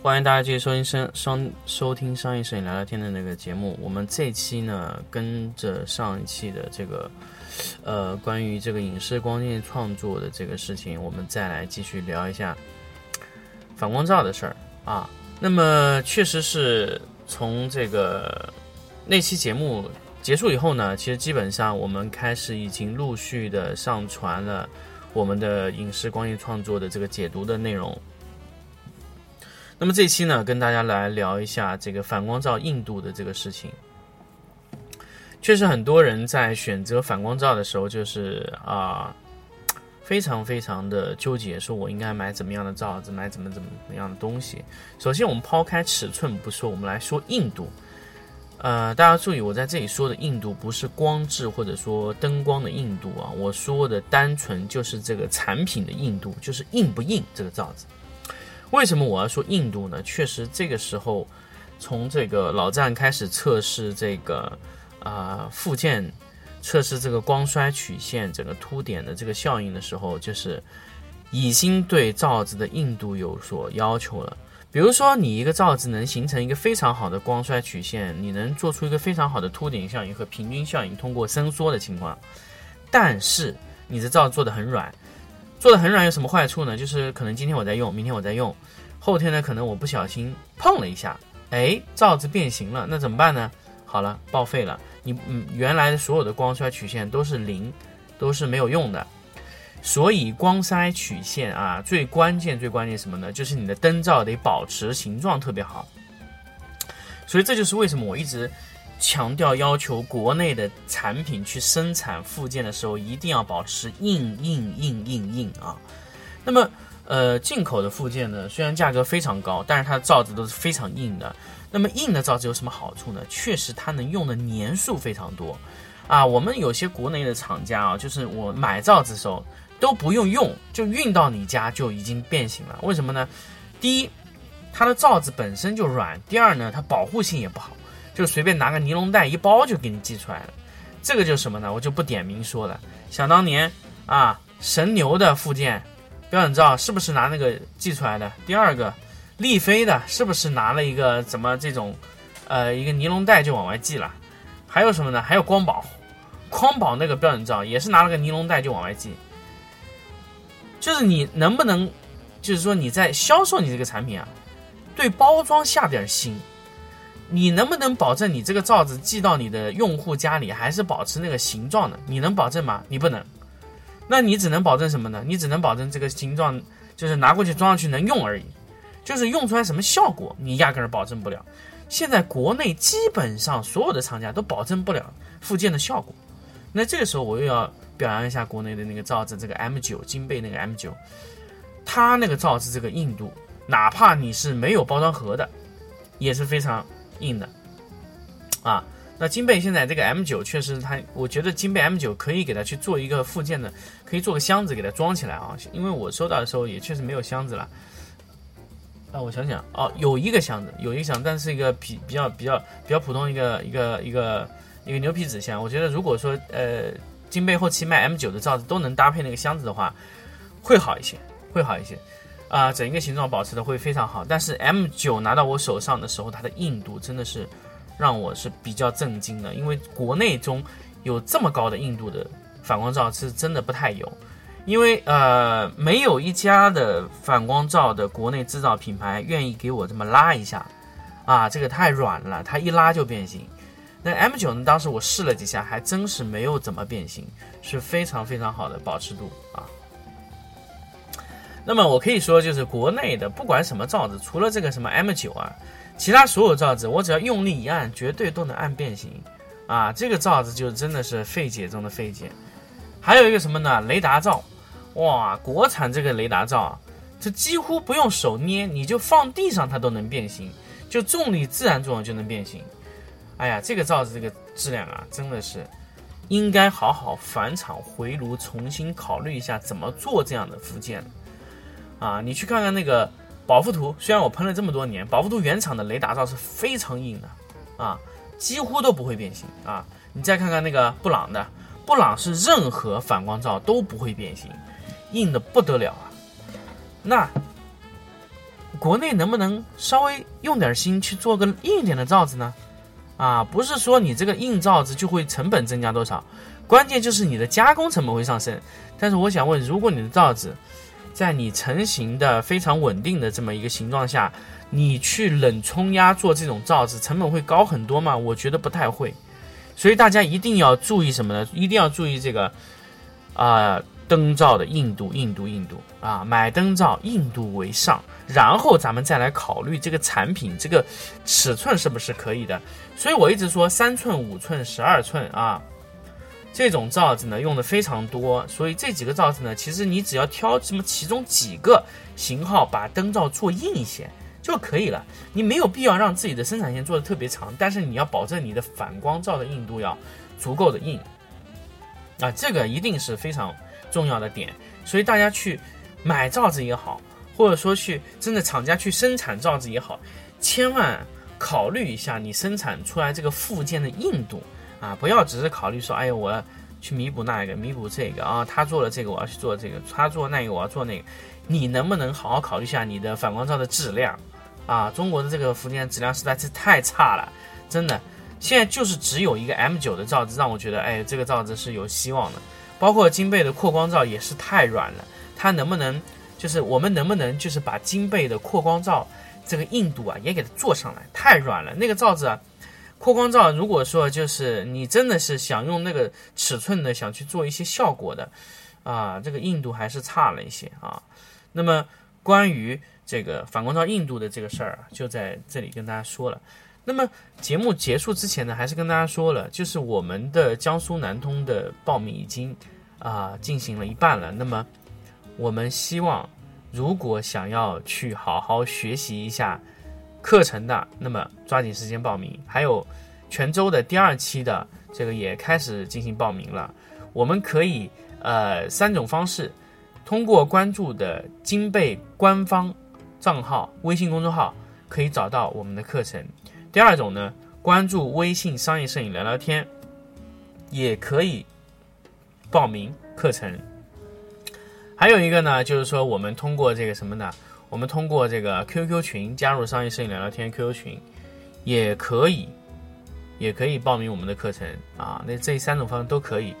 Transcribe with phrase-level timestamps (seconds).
[0.00, 3.76] 欢迎大家继续收听商商收听商业摄影聊聊天的那个节目。
[3.82, 7.10] 我们这期呢，跟着上一期的这个，
[7.82, 12.56] 呃，关于这个影视光线创作的这个事情，我们再来继续聊一下
[13.74, 15.10] 反光照的事儿啊。
[15.40, 18.52] 那么，确实是从这个
[19.04, 19.90] 那期节目
[20.22, 24.68] 结束以后呢，其实基本上我们开始已经陆续的上传了
[25.12, 28.00] 我们的影视光线创作的这个解读的内容。
[29.78, 33.70] 那么这期呢，跟大家来聊一下这个反光罩硬度的这个事情。
[35.40, 39.14] 确实，很多人在选择反光罩的时候，就是啊，
[40.02, 44.64] 非常非常的纠结，说我应该买怎么样的罩子，买怎么怎么样的东西。
[44.98, 47.70] 首先，我们抛开尺寸不说，我们来说硬度。
[48.58, 57.86] 呃，大家注意，我在这里说的硬度不是光质或者说灯光的硬度啊，我说的单纯就是这个产品的硬度，就是硬不硬这个罩子。
[58.70, 60.02] 为什么我要说硬度呢？
[60.02, 61.26] 确实，这个时候
[61.78, 64.58] 从这个老站开始测试这个
[65.00, 66.12] 啊附件，
[66.60, 70.62] 测试这个光衰曲线整个凸点的这个效应的时候，就是
[71.30, 74.36] 已经对罩子的硬度有所要求了。
[74.70, 82.18] 比如说，你一个罩子能形成一个非常好的光衰曲线，你能做出一个非常好的凸点效应和平均效应，通过伸缩的情况，
[82.90, 84.94] 但是你的罩做的很软。
[85.58, 86.76] 做的很软有什么坏处呢？
[86.76, 88.54] 就是可能今天我在用，明天我在用，
[88.98, 91.18] 后天呢可能我不小心碰了一下，
[91.50, 93.50] 哎，罩子变形了，那怎么办呢？
[93.84, 97.72] 好了，报废了，你嗯原来的所有的光衰曲线都是零，
[98.18, 99.06] 都是没有用的。
[99.82, 103.32] 所以光衰曲线啊，最关键最关键什么呢？
[103.32, 105.88] 就是你的灯罩得保持形状特别好。
[107.26, 108.50] 所以这就是为什么我一直。
[108.98, 115.76] 强调要求国内的产品去生产附件的时候，一定要保持硬硬硬硬硬啊。
[116.44, 116.68] 那么，
[117.04, 121.34] 呃，进口的附件呢，虽然价格非常高，但是它的罩子都是非常硬的。
[121.70, 123.20] 那么硬的罩子有什么好处呢？
[123.28, 125.58] 确实它能用的年数非常多
[126.06, 126.24] 啊。
[126.24, 129.44] 我们有些国内的厂家啊，就是我买罩子的时候
[129.78, 132.78] 都不用用，就运到你家就已经变形了。
[132.82, 133.28] 为什么呢？
[133.80, 134.10] 第一，
[134.72, 137.70] 它的罩子本身就软；第二呢，它保护性也不好。
[138.18, 140.52] 就随便拿个尼龙袋一包就给你寄出来了，
[141.04, 141.72] 这个就是什么呢？
[141.72, 142.80] 我就不点名说了。
[143.12, 143.70] 想当年
[144.06, 145.80] 啊，神牛的附件
[146.28, 148.32] 标准照是不是拿那个寄出来的？
[148.44, 148.92] 第二个，
[149.36, 151.94] 力飞的是不是拿了一个怎么这种，
[152.48, 154.12] 呃，一个尼龙袋就往外寄了？
[154.66, 155.22] 还有什么呢？
[155.22, 155.84] 还有光宝，
[156.48, 159.12] 光宝那个标准照也是拿了个尼龙袋就往外寄。
[160.80, 161.88] 就是你能不能，
[162.42, 164.26] 就是说你在销售你这个产品啊，
[164.96, 166.36] 对包装下点心。
[167.30, 171.98] 你能不能保证你这个罩子寄到你的用户家里还是保持那个形状的？
[172.06, 172.82] 你能保证吗？
[172.88, 173.22] 你不能。
[174.08, 175.22] 那你只能保证什么呢？
[175.26, 176.58] 你只能保证这个形状，
[176.96, 178.42] 就是拿过去装上去能用而已。
[179.04, 181.44] 就是用出来什么效果，你压根儿保证不了。
[181.88, 186.14] 现在国内基本上所有的厂家都保证不了附件的效果。
[186.72, 190.94] 那这个时候我又要表扬一下国内的那个罩子，这个 M 九金贝那个 M 九，
[191.86, 193.32] 它那个罩子这个硬度，
[193.66, 195.48] 哪怕你是没有包装盒的，
[196.18, 196.84] 也是非常。
[197.20, 197.48] 硬的，
[198.62, 198.84] 啊，
[199.18, 203.72] 那金贝现在这个 M 九确实它，我觉得金贝 M 九可以给它去做一个附件的，
[204.04, 207.68] 可以做个箱子给它装起来啊，因为我收到的时候也确实没有箱子了。
[209.10, 214.46] 啊，我想想，哦，有一个箱子，有一个箱，但是一个比比较比较比较普通一个一个一个
[214.84, 215.62] 一个牛皮纸箱。
[215.62, 216.92] 我觉得如果说呃
[217.30, 219.94] 金贝后期卖 M 九的罩子都能搭配那个箱子的话，
[220.62, 221.16] 会好一些，
[221.54, 221.98] 会好一些。
[222.48, 227.46] 啊，整一个形状保持的会非常好，但是 M 九拿到我手上的时候，它的硬度真的是
[227.98, 230.64] 让我是比较震惊的，因为国内中
[231.02, 232.26] 有这么高的硬度的
[232.62, 234.10] 反光罩是真的不太有，
[234.64, 240.66] 因为呃没有一家的反光罩的国内制造品牌愿意给我这么拉一下，
[241.26, 243.46] 啊，这个太软了，它一拉就变形。
[244.02, 247.26] 那 M 九呢，当时我试了几下，还真是没有怎么变形，
[247.60, 249.30] 是非常非常好的保持度。
[251.68, 255.54] 那么我可以说，就是国内的不管什么罩子，除了这个什么 M 九啊，
[255.98, 259.22] 其他所有罩子，我只要用力一按，绝对都能按变形，
[259.66, 262.30] 啊，这个罩子就真的是费解中的费解。
[263.02, 263.82] 还有一个什么呢？
[263.82, 264.42] 雷达罩，
[264.94, 266.80] 哇，国产这个雷达罩
[267.20, 270.50] 这几乎不用手捏，你就放地上它都能变形，
[270.88, 272.62] 就重力自然作用就能变形。
[273.36, 275.66] 哎呀，这个罩子这个质量啊，真的是
[276.28, 281.04] 应该好好返厂回炉，重新考虑一下怎么做这样的附件。
[281.98, 283.10] 啊，你去看看那个
[283.46, 287.28] 宝富图，虽然我喷了这么多年，宝富图原厂的雷达罩是非常硬的，
[287.82, 287.98] 啊，
[288.38, 289.84] 几乎都不会变形啊。
[290.12, 291.46] 你再看看那个布朗的，
[291.86, 294.50] 布朗是任何反光罩都不会变形，
[295.12, 296.10] 硬的不得了啊。
[297.02, 297.28] 那
[298.78, 302.54] 国内能不能稍微用点心去做个硬一点的罩子呢？
[303.16, 306.22] 啊，不是说你这个硬罩子就会成本增加多少，
[306.66, 308.56] 关键就是你的加工成本会上升。
[308.98, 310.54] 但是我想问，如果你的罩子
[311.18, 314.32] 在你成型的非常稳定的这么一个形状下，
[314.70, 318.16] 你去冷冲压做这种罩子，成本会高很多吗？
[318.16, 319.12] 我觉得不太会。
[319.74, 321.48] 所以大家一定要注意什么呢？
[321.52, 322.52] 一定要注意这个
[323.34, 323.82] 啊。
[324.06, 326.24] 灯罩的硬度，硬度，硬度啊！
[326.24, 330.82] 买灯罩硬度为上，然后咱们再来考虑这个产品这个
[331.26, 332.58] 尺寸是不是可以的。
[332.96, 335.60] 所以我一直说三寸、五寸、十二寸啊，
[336.52, 338.46] 这种罩子呢用的非常多。
[338.46, 341.84] 所以这几个罩子呢，其实你只要挑这么其中几个
[342.16, 344.08] 型号，把灯罩做硬一些
[344.42, 345.04] 就可以了。
[345.32, 349.96] 你没有必要让自己的生产线做的特别长，但是你要保证你的反光罩的硬度要
[350.38, 350.98] 足够的硬
[352.20, 353.54] 啊，这个一定是非常。
[353.90, 354.52] 重要的点，
[354.84, 355.58] 所以大家去
[356.02, 357.00] 买罩子也好，
[357.34, 359.98] 或者说去真的厂家去生产罩子也好，
[360.42, 361.00] 千万
[361.38, 364.42] 考虑一下你生产出来这个附件的硬度
[364.80, 366.42] 啊，不要只是考虑说，哎呀，我要
[366.80, 371.04] 去弥补那一个，弥补这个啊，他做了这个，我要去做这个，他做那个，我要做那个，
[371.46, 374.18] 你能不能好好考虑一下你的反光罩的质量
[374.66, 374.90] 啊？
[374.94, 377.32] 中国的这个福建质量实在是太差了，
[377.68, 378.00] 真的，
[378.38, 382.38] 现在就是只有一个 M 九的罩子让我觉得，哎，这个罩子是有希望的。
[382.78, 385.04] 包括金贝的扩光罩也是太软了，
[385.36, 386.00] 它能不能
[386.38, 389.04] 就是我们能不能就是把金贝的扩光罩
[389.44, 391.02] 这个硬度啊也给它做上来？
[391.12, 392.38] 太软了，那个罩子啊，
[392.98, 398.30] 扩光罩如果说就是你真的是想用那个尺寸的想去做一些效果的
[398.82, 401.02] 啊，这个硬度还是差了一些啊。
[401.52, 401.86] 那么
[402.22, 406.40] 关于这个反光罩硬度的这个事儿，就在这里跟大家说了。
[406.84, 407.08] 那么
[407.40, 412.56] 节目结束之前呢，还是跟大家说了，就是我们的江苏南通的报名已经
[412.98, 414.32] 啊进行了一半了。
[414.32, 414.66] 那么
[415.36, 416.28] 我们希望，
[416.72, 419.60] 如果想要去好好学习一下
[420.28, 422.38] 课程的，那么抓紧时间报名。
[422.46, 422.86] 还有
[423.30, 426.70] 泉州的第二期的这个也开始进行报名了。
[427.14, 427.88] 我们可以
[428.20, 429.50] 呃三种方式，
[430.04, 432.74] 通过关注的金贝官方
[433.18, 434.54] 账号、微信公众号，
[434.86, 436.22] 可以找到我们的课程。
[436.70, 437.32] 第二种呢，
[437.62, 439.66] 关注微信商业摄影聊聊天，
[440.70, 441.46] 也可以
[442.50, 443.58] 报名课程。
[444.94, 447.30] 还有一个呢，就是说我们通过这个什么呢？
[447.70, 451.00] 我们通过这个 QQ 群加入商业摄影聊聊天 QQ 群，
[451.64, 452.48] 也可以，
[453.38, 454.66] 也可以报名我们的课程
[454.96, 455.24] 啊。
[455.26, 456.54] 那这三种方式都可以。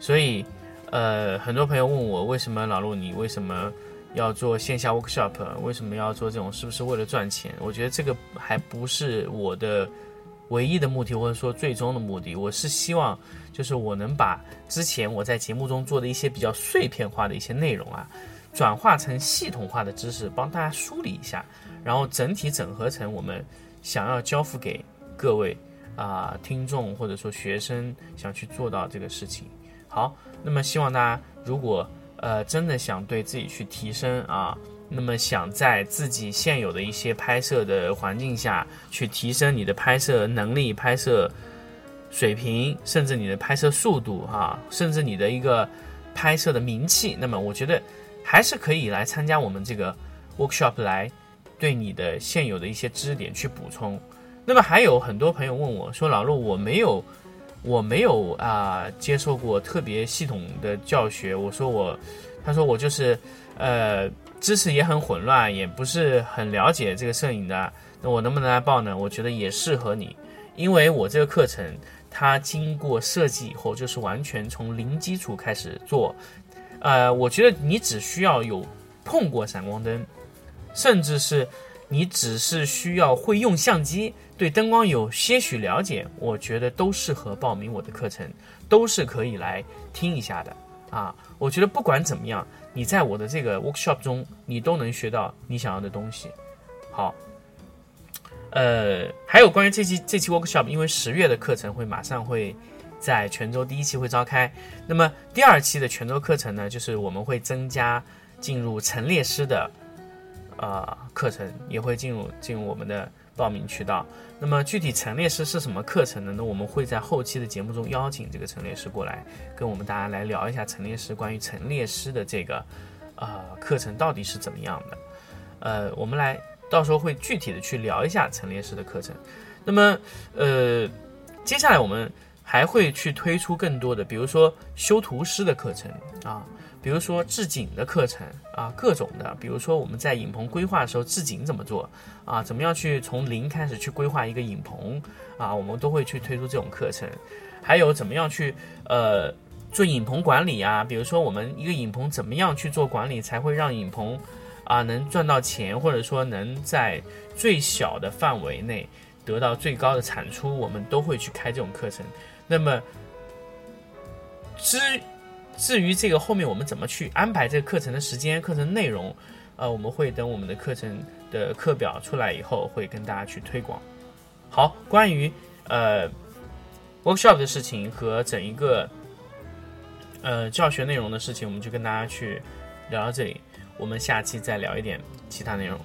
[0.00, 0.44] 所以，
[0.90, 3.72] 呃，很多朋友问我，为什么老陆你为什么？
[4.14, 6.50] 要做线下 workshop，为什么要做这种？
[6.50, 7.52] 是不是为了赚钱？
[7.60, 9.86] 我觉得这个还不是我的
[10.48, 12.34] 唯一的目的，或者说最终的目的。
[12.34, 13.16] 我是希望，
[13.52, 18.08] 就是我能把之前我在节目中做的一些比较碎片化的一些内容啊，
[18.58, 21.44] 转化成系统化的知识，帮大家梳理一下，
[21.84, 23.44] 然后整体整合成我们
[23.82, 24.84] 想要交付给
[25.16, 25.56] 各位
[25.94, 29.46] 啊听众或者说学生想去做到这个事情。
[29.86, 31.88] 好，那么希望大家如果。
[32.20, 41.30] 呃，真的想对自己去提升啊，那么想在自己现有的一些拍摄的环境下去提升你的拍摄能力、拍摄
[42.10, 45.68] 水平，甚至你的拍摄速度啊，甚至你的一个
[46.12, 47.80] 拍摄的名气，那么我觉得
[48.22, 49.94] 还是可以来参加我们这个
[50.36, 51.10] workshop 来
[51.58, 54.00] 对你的现有的一些知识点去补充。
[54.44, 57.04] 那么还有很多朋友问我说：“老陆，我没有。”
[57.62, 61.34] 我没有啊接受过特别系统的教学。
[61.34, 61.98] 我说我，
[62.44, 63.18] 他说我就是，
[63.56, 64.08] 呃，
[64.40, 67.72] 知识也很混乱，也不是很了解这个摄影的。
[68.00, 68.96] 那我能不能来报呢？
[68.96, 70.16] 我觉得也适合你，
[70.54, 71.66] 因为我这个课程
[72.08, 76.14] 它经过设计以后，就是完全从零基础开始做。
[76.80, 78.64] 呃，我觉得你只需要有
[79.04, 80.06] 碰过闪光灯，
[80.74, 81.46] 甚至是。
[81.90, 88.30] 你只是需要会用相机，对灯光有些许了解，我觉得都适合报名我的课程，
[88.68, 90.54] 都是可以来听一下的
[90.90, 91.14] 啊。
[91.38, 96.28] 我觉得不管怎么样，你在我的这个 workshop 中，你都能学到你想要的东西。
[96.92, 97.14] 好，
[98.50, 102.54] 呃，还有关于这期这期 workshop，因为十月的课程会马上会
[103.00, 104.52] 在泉州第一期会召开，
[104.86, 108.02] 那么第二期的泉州课程呢，就是我们会增加
[108.40, 109.70] 进入陈列师的。
[110.60, 114.04] 呃课程也会进入进入我们的报名渠道。
[114.40, 116.34] 那么具体陈列师是什么课程呢？
[116.36, 119.24] 那我们会在后期的节目中邀请这个陈列师过来，
[119.54, 122.64] 跟我们大家来聊一下陈列师关于陈列师的这个
[123.14, 124.98] 呃课程到底是怎么样的。
[125.60, 126.36] 呃，我们来
[126.68, 129.14] 到时候会具体的去聊一下陈列师的课程。
[129.64, 129.96] 那么
[130.36, 130.88] 呃，
[131.44, 132.10] 接下来我们
[132.50, 135.90] 还会去推出更多的，比如说修图师的课程
[136.24, 136.42] 啊。
[136.80, 141.90] 比如说置景的课程啊，各种的，比如说我们在影棚规划的时候，置景怎么做
[142.24, 142.42] 啊？
[142.42, 145.02] 怎么样去从零开始去规划一个影棚
[145.36, 145.54] 啊？
[145.54, 147.06] 我们都会去推出这种课程。
[147.60, 149.30] 还有怎么样去呃
[149.72, 150.82] 做影棚管理啊？
[150.84, 154.18] 比如说我们一个影棚怎么样去做管理，才会让影棚
[154.64, 157.02] 啊能赚到钱，或者说能在
[157.36, 158.88] 最小的范围内
[159.24, 162.06] 得到最高的产出，我们都会去开这种课程。
[162.48, 162.82] 那么
[164.56, 164.78] 之。
[165.60, 169.12] 至于这个后面我们怎么去安排这个课程的时间、课程内容，
[169.56, 171.02] 呃，我们会等我们的课程
[171.32, 173.82] 的课表出来以后，会跟大家去推广。
[174.48, 175.28] 好，关于
[175.64, 176.08] 呃
[177.02, 178.88] workshop 的事情和整一个
[180.22, 182.40] 呃教学内容的事情，我们就跟大家去
[182.88, 183.40] 聊到这里。
[183.78, 185.76] 我们下期再聊一点其他内容。